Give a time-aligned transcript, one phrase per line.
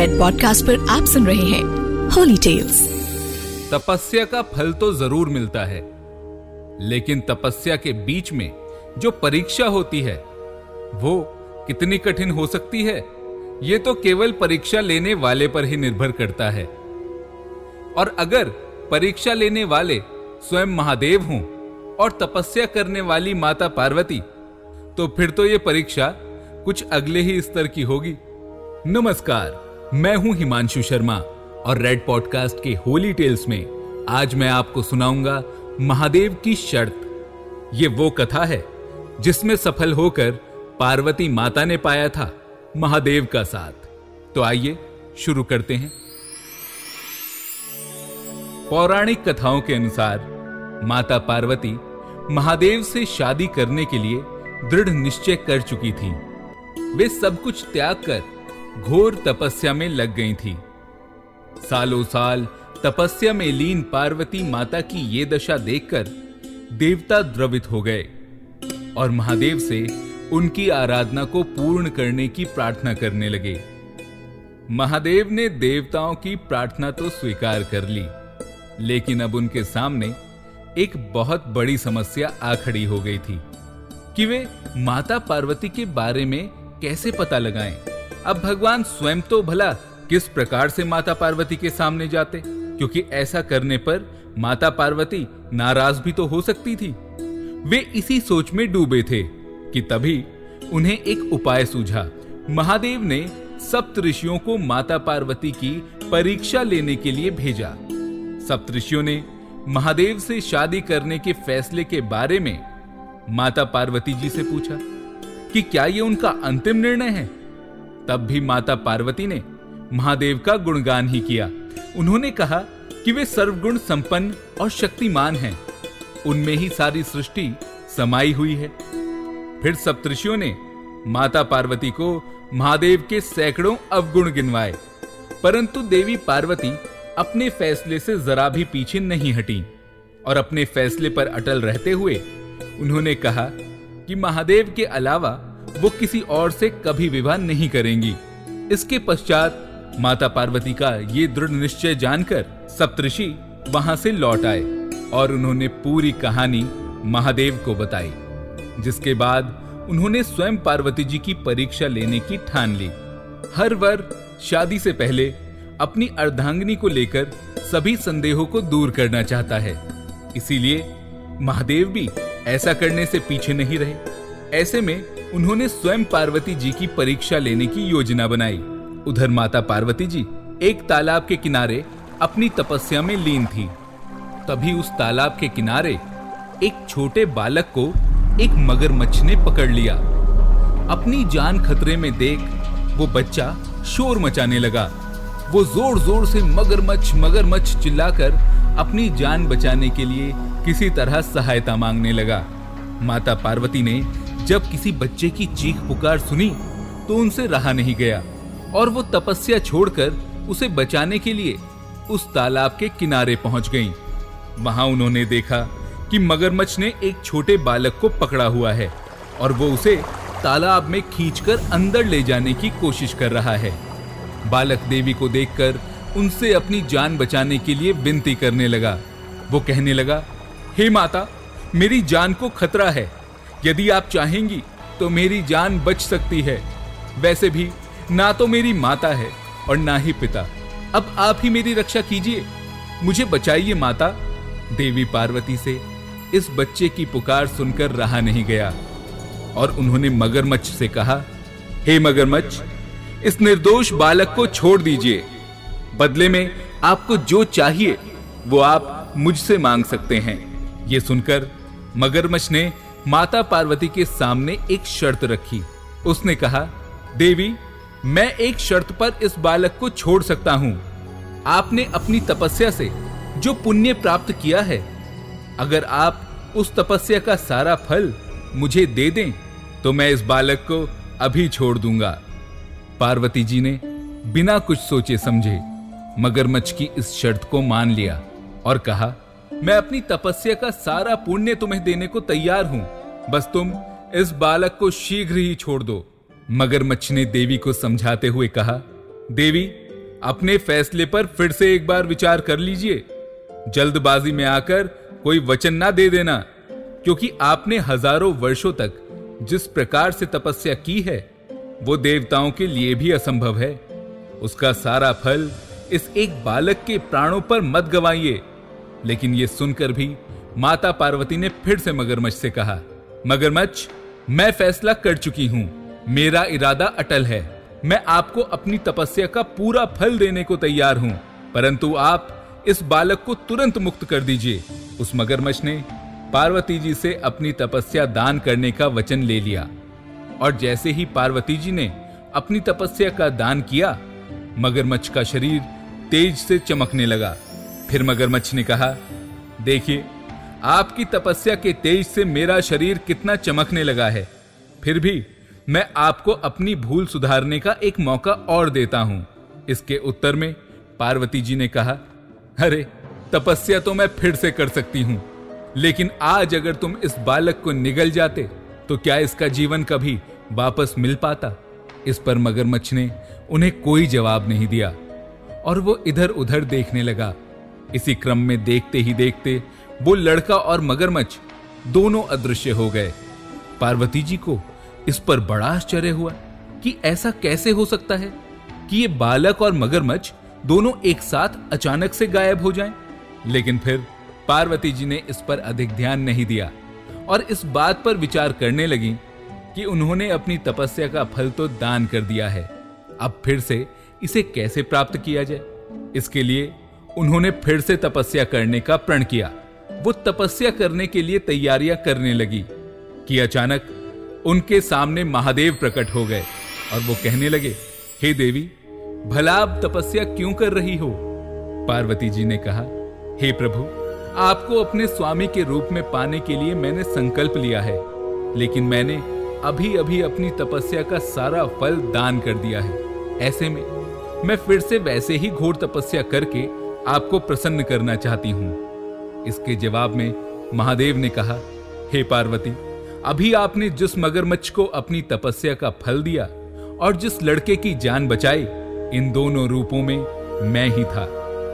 [0.00, 2.78] Red podcast पर आप सुन रहे हैं होली टेल्स
[3.72, 5.80] तपस्या का फल तो ज़रूर मिलता है।
[6.88, 8.50] लेकिन तपस्या के बीच में
[8.98, 10.16] जो परीक्षा होती है,
[10.94, 11.12] वो
[11.66, 12.96] कितनी कठिन हो सकती है?
[13.62, 16.64] ये तो केवल परीक्षा लेने वाले पर ही निर्भर करता है।
[17.94, 18.48] और अगर
[18.90, 20.02] परीक्षा लेने वाले
[20.48, 21.42] स्वयं महादेव हों
[21.96, 24.20] और तपस्या करने वाली माता पार्वती
[24.96, 26.14] तो फिर तो ये परीक्षा
[26.64, 28.16] कुछ अगले ही स्तर की होगी।
[28.86, 31.16] नमस्कार। मैं हूँ हिमांशु शर्मा
[31.66, 35.42] और रेड पॉडकास्ट के होली टेल्स में आज मैं आपको सुनाऊँगा
[35.80, 37.00] महादेव की शर्त।
[37.74, 38.64] ये वो कथा है
[39.20, 40.30] जिसमें सफल होकर
[40.80, 42.30] पार्वती माता ने पाया था
[42.76, 43.88] महादेव का साथ।
[44.34, 44.78] तो आइए
[45.18, 45.92] शुरू करते हैं।
[48.70, 50.18] पौराणिक कथाओं के अनुसार
[50.84, 51.78] माता पार्वती
[52.34, 54.22] महादेव से शादी करने के लिए
[54.70, 56.12] दृढ़ निश्चय कर चुकी थी।
[56.94, 58.39] वे सब कुछ त्याग कर
[58.78, 60.56] घोर तपस्या में लग गई थी
[61.70, 62.48] सालों साल
[62.84, 66.02] तपस्या में लीन पार्वती माता की ये दशा देखकर
[66.72, 68.08] देवता द्रवित हो गए
[68.96, 69.86] और महादेव से
[70.32, 73.60] उनकी आराधना को पूर्ण करने की प्रार्थना करने लगे
[74.70, 78.06] महादेव ने देवताओं की प्रार्थना तो स्वीकार कर ली,
[78.80, 80.14] लेकिन अब उनके सामने
[80.78, 83.40] एक बहुत बड़ी समस्या आ खड़ी हो गई थी
[84.16, 86.48] कि वे माता पार्वती के बारे में
[86.82, 87.89] कैसे पता लगाएँ?
[88.26, 89.72] अब भगवान स्वयं तो भला
[90.08, 92.42] किस प्रकार से माता पार्वती के सामने जाते?
[92.46, 96.94] क्योंकि ऐसा करने पर माता पार्वती नाराज़ भी तो हो सकती थी।
[97.68, 99.22] वे इसी सोच में डूबे थे
[99.70, 100.24] कि तभी
[100.72, 102.10] उन्हें एक उपाय सूझा।
[102.50, 107.74] महादेव ने सप्त ऋषियों को माता पार्वती की परीक्षा लेने के लिए भेजा।
[108.48, 109.24] सप्त ऋषियों ने
[109.68, 112.60] महादेव से शादी करने के फैसले के बारे में
[113.30, 114.78] माता पार्वती जी से पूछा
[115.52, 117.39] कि क्या यह उनका अंतिम निर्णय है?
[118.10, 119.42] तब भी माता पार्वती ने
[119.92, 121.50] महादेव का गुणगान ही किया।
[121.96, 122.58] उन्होंने कहा
[123.04, 125.58] कि वे सर्वगुण संपन्न और शक्तिमान हैं।
[126.26, 127.56] उनमें ही सारी सृष्टि
[127.96, 128.68] समाई हुई है।
[129.60, 130.56] फिर सप्तषियों ने
[131.06, 132.22] माता पार्वती को
[132.54, 134.74] महादेव के सैकड़ों अवगुण गिनवाए।
[135.42, 136.70] परंतु देवी पार्वती
[137.18, 139.64] अपने फैसले से जरा भी पीछे नहीं हटी
[140.26, 142.14] और अपने फैसले पर अटल रहते हुए
[142.80, 143.50] उन्होंने कहा
[144.06, 145.46] कि महादेव के अलावा
[145.80, 148.14] वो किसी और से कभी विवाह नहीं करेंगी।
[148.72, 152.44] इसके पश्चात माता पार्वती का ये दृढ़ निश्चय जानकर
[152.78, 153.34] सप्तऋषि
[153.68, 154.62] वहाँ से लौट आए
[155.12, 156.62] और उन्होंने पूरी कहानी
[157.04, 158.12] महादेव को बताई,
[158.82, 159.56] जिसके बाद
[159.90, 162.90] उन्होंने स्वयं पार्वती जी की परीक्षा लेने की ठान ली।
[163.54, 164.08] हर वर
[164.40, 165.28] शादी से पहले
[165.80, 167.30] अपनी अर्धांगिनी को लेकर
[167.70, 169.74] सभी संदेहों को दूर करना चाहता है।
[170.36, 170.84] इसीलिए
[171.40, 172.08] महादेव भी
[172.46, 173.94] ऐसा करने से पीछे नहीं रहे।
[174.58, 175.04] ऐसे में
[175.34, 178.56] उन्होंने स्वयं पार्वती जी की परीक्षा लेने की योजना बनाई।
[179.06, 180.24] उधर माता पार्वती जी
[180.62, 181.84] एक तालाब के किनारे
[182.22, 183.66] अपनी तपस्या में लीन थी।
[184.48, 185.92] तभी उस तालाब के किनारे
[186.62, 187.86] एक छोटे बालक को
[188.42, 189.94] एक मगरमच्छ ने पकड़ लिया।
[190.92, 192.40] अपनी जान खतरे में देख
[192.96, 193.54] वो बच्चा
[193.86, 194.90] शोर मचाने लगा।
[195.52, 198.32] वो ज़ोर ज़ोर से मगरमच्छ मगरमच्छ चिल्लाकर
[198.78, 200.32] अपनी जान बचाने के लिए
[200.64, 202.44] किसी तरह सहायता मांगने लगा।
[203.02, 204.02] माता पार्वती ने
[204.46, 206.50] जब किसी बच्चे की चीख पुकार सुनी
[207.08, 208.22] तो उनसे रहा नहीं गया,
[208.74, 210.10] और वो तपस्या छोड़कर
[210.48, 211.58] उसे बचाने के लिए
[212.10, 213.92] उस तालाब के किनारे पहुँच गईं।
[214.58, 215.60] वहाँ उन्होंने देखा
[216.10, 218.92] कि मगरमच्छ ने एक छोटे बालक को पकड़ा हुआ है,
[219.40, 219.96] और वो उसे
[220.42, 223.72] तालाब में खींचकर अंदर ले जाने की कोशिश कर रहा है
[224.50, 225.80] बालक देवी को देखकर
[226.16, 228.98] उनसे अपनी जान बचाने के लिए विनती करने लगा
[229.50, 230.22] वो कहने लगा,
[230.78, 231.26] हे माता,
[231.74, 233.10] मेरी जान को खतरा है
[233.66, 234.62] यदि आप चाहेंगी
[235.00, 236.62] तो मेरी जान बच सकती है।
[237.18, 237.70] वैसे भी,
[238.10, 239.30] ना तो मेरी माता है
[239.68, 240.46] और ना ही पिता।
[240.94, 242.44] अब आप ही मेरी रक्षा कीजिए।
[243.02, 244.08] मुझे बचाइए माता।
[244.72, 245.80] देवी पार्वती से
[246.34, 248.74] इस बच्चे की पुकार सुनकर रहा नहीं गया।
[249.56, 251.22] और उन्होंने मगरमच्छ से कहा,
[251.72, 252.60] हे मगरमच्छ,
[253.24, 255.24] इस निर्दोष बालक को छोड़ दीजिए।
[255.96, 256.50] बदले में
[256.84, 257.98] आपको जो चाहिए,
[258.46, 260.38] वो आप मुझसे मांग सकते हैं।
[260.86, 261.48] ये सुनकर
[261.96, 262.72] मगरमच्छ ने
[263.08, 265.62] माता पार्वती के सामने एक शर्त रखी।
[266.06, 266.60] उसने कहा,
[267.16, 267.54] देवी,
[268.04, 270.78] मैं एक शर्त पर इस बालक को छोड़ सकता हूँ।
[271.48, 272.90] आपने अपनी तपस्या से
[273.36, 274.78] जो पुण्य प्राप्त किया है,
[275.58, 278.12] अगर आप उस तपस्या का सारा फल
[278.54, 279.32] मुझे दे दें
[279.82, 280.86] तो मैं इस बालक को
[281.20, 282.10] अभी छोड़ दूँगा।
[283.00, 283.78] पार्वती जी ने
[284.32, 285.58] बिना कुछ सोचे समझे
[286.18, 288.20] मगरमच्छ की इस शर्त को मान लिया
[288.64, 289.14] और कहा
[289.62, 292.80] मैं अपनी तपस्या का सारा पुण्य तुम्हें देने को तैयार हूँ।
[293.30, 293.72] बस तुम
[294.14, 296.04] इस बालक को शीघ्र ही छोड़ दो।
[296.50, 298.80] मगरमच्छ ने देवी को समझाते हुए कहा,
[299.32, 299.64] देवी,
[300.22, 303.04] अपने फैसले पर फिर से एक बार विचार कर लीजिए।
[303.68, 304.86] जल्दबाजी में आकर
[305.24, 306.36] कोई वचन ना दे देना,
[307.04, 308.92] क्योंकि आपने हज़ारों वर्षों तक
[309.42, 311.18] जिस प्रकार से तपस्या की है,
[311.82, 313.74] वो देवताओं के लिए भी असंभव है।
[314.42, 315.50] उसका सारा फल
[315.92, 318.40] इस एक बालक के प्राणों पर मत गवाइए।
[319.06, 320.16] लेकिन ये सुनकर भी
[320.58, 322.80] माता पार्वती ने फिर से मगरमच्छ से कहा,
[323.26, 323.88] मगरमच्छ,
[324.30, 329.84] मैं फैसला कर चुकी हूँ। मेरा इरादा अटल है। मैं आपको अपनी तपस्या का पूरा
[329.84, 331.20] फल देने को तैयार हूँ।
[331.54, 332.36] परंतु आप
[332.68, 334.62] इस बालक को तुरंत मुक्त कर दीजिए।
[335.00, 335.84] उस मगरमच्छ ने
[336.32, 339.68] पार्वती जी से अपनी तपस्या दान करने का वचन ले लिया।
[340.42, 341.92] और जैसे ही पार्वती जी ने
[342.34, 343.98] अपनी तपस्या का दान किया,
[344.58, 345.60] मगरमच्छ का शरीर
[346.10, 347.36] तेज से चमकने लगा।
[347.90, 348.94] फिर मगरमच्छ ने कहा,
[349.60, 350.04] देखिए,
[350.64, 354.26] आपकी तपस्या के तेज से मेरा शरीर कितना चमकने लगा है।
[354.82, 355.24] फिर भी
[355.68, 359.26] मैं आपको अपनी भूल सुधारने का एक मौका और देता हूँ।
[359.68, 360.54] इसके उत्तर में
[361.00, 361.98] पार्वती जी ने कहा,
[362.58, 362.86] अरे,
[363.32, 365.20] तपस्या तो मैं फिर से कर सकती हूँ,
[365.76, 368.48] लेकिन आज अगर तुम इस बालक को निगल जाते
[368.88, 370.18] तो क्या इसका जीवन कभी
[370.52, 371.54] वापस मिल पाता?
[372.06, 373.10] इस पर मगरमच्छ ने
[373.50, 374.88] उन्हें कोई जवाब नहीं दिया,
[375.64, 377.34] और वो इधर उधर देखने लगा।
[377.94, 379.62] इसी क्रम में देखते ही देखते
[380.02, 381.36] वो लड़का और मगरमच्छ
[381.86, 383.12] दोनों अदृश्य हो गए।
[383.80, 384.60] पार्वती जी को
[385.08, 386.32] इस पर बड़ा आश्चर्य हुआ
[386.82, 388.32] कि ऐसा कैसे हो सकता है
[388.90, 390.32] कि ये बालक और मगरमच्छ
[390.66, 392.92] दोनों एक साथ अचानक से गायब हो जाएँ?
[393.46, 394.06] लेकिन फिर
[394.48, 396.70] पार्वती जी ने इस पर अधिक ध्यान नहीं दिया
[397.28, 399.14] और इस बात पर विचार करने लगी
[399.74, 402.62] कि उन्होंने अपनी तपस्या का फल तो दान कर दिया है।
[403.20, 403.86] अब फिर से
[404.22, 405.60] इसे कैसे प्राप्त किया जाए?
[406.16, 406.72] इसके लिए
[407.20, 409.50] उन्होंने फिर से तपस्या करने का प्रण किया।
[410.02, 412.64] वो तपस्या करने के लिए तैयारियाँ करने लगी
[413.28, 413.88] कि अचानक
[414.46, 416.42] उनके सामने महादेव प्रकट हो गए
[416.92, 417.74] और वो कहने लगे,
[418.22, 418.62] हे देवी,
[419.26, 421.10] भला आप तपस्या क्यों कर रही हो?
[421.88, 422.82] पार्वती जी ने कहा,
[423.42, 423.84] हे प्रभु,
[424.40, 427.98] आपको अपने स्वामी के रूप में पाने के लिए मैंने संकल्प लिया है,
[428.58, 429.16] लेकिन मैंने
[429.64, 432.98] अभी अभी अपनी तपस्या का सारा फल दान कर दिया है।
[433.38, 433.82] ऐसे में
[434.44, 436.62] मैं फिर से वैसे ही घोर तपस्या करके
[437.08, 440.34] आपको प्रसन्न करना चाहती हूँ। इसके जवाब में
[440.74, 441.58] महादेव ने कहा,
[442.12, 442.70] हे पार्वती,
[443.24, 446.44] अभी आपने जिस मगरमच्छ को अपनी तपस्या का फल दिया
[447.00, 448.66] और जिस लड़के की जान बचाई,
[449.14, 450.18] इन दोनों रूपों में
[450.62, 451.24] मैं ही था।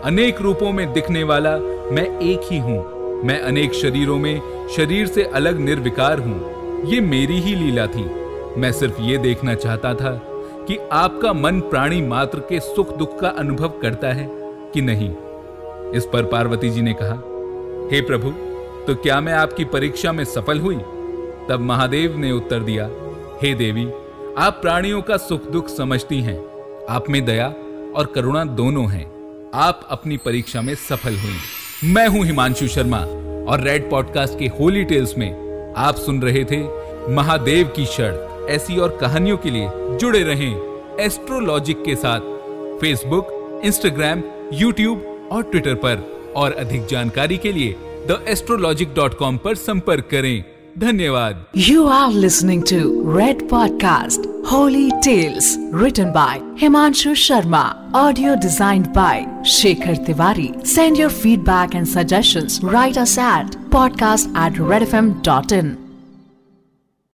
[0.04, 1.56] अनेक रूपों में दिखने वाला
[1.90, 4.40] मैं एक ही हूँ। मैं अनेक शरीरों में
[4.76, 8.04] शरीर से अलग निर्विकार हूँ। ये मेरी ही लीला थी।
[8.60, 10.20] मैं सिर्फ़ ये देखना चाहता था
[10.68, 15.10] कि आपका मन प्राणी मात्र के सुख दुख का अनुभव करता है। कि नहीं?
[15.92, 17.14] इस पर पार्वती जी ने कहा,
[17.92, 18.30] हे hey प्रभु
[18.86, 20.76] तो क्या मैं आपकी परीक्षा में सफल हुई?
[21.48, 22.90] तब महादेव ने उत्तर दिया,
[23.42, 23.90] हे hey देवी,
[24.38, 26.38] आप प्राणियों का सुख दुख समझती हैं।
[26.90, 27.46] आप में दया
[27.96, 29.16] और करुणा दोनों हैं।
[29.54, 31.36] आप अपनी परीक्षा में सफल हुई।
[31.92, 32.98] मैं हूँ हिमांशु शर्मा
[33.52, 35.46] और रेड पॉडकास्ट के होली टेल्स में
[35.76, 41.84] आप सुन रहे थे महादेव की शर्त ऐसी और कहानियों के लिए जुड़े रहें एस्ट्रोलॉजिक
[41.84, 42.20] के साथ।
[42.80, 44.22] फेसबुक, इंस्टाग्राम
[44.52, 50.08] यूट्यूब और ट्विटर पर। और अधिक जानकारी के लिए द एस्ट्रोलॉजिक डॉट कॉम आरोप संपर्क
[50.10, 50.44] करें।
[50.78, 54.20] धन्यवाद। You are listening to red podcast
[54.52, 61.86] Holi tales return by Himanshu Sharma audio design by Shekhar Tiwari send your feedback and
[61.86, 65.85] suggestion write at podcast at red F M dot in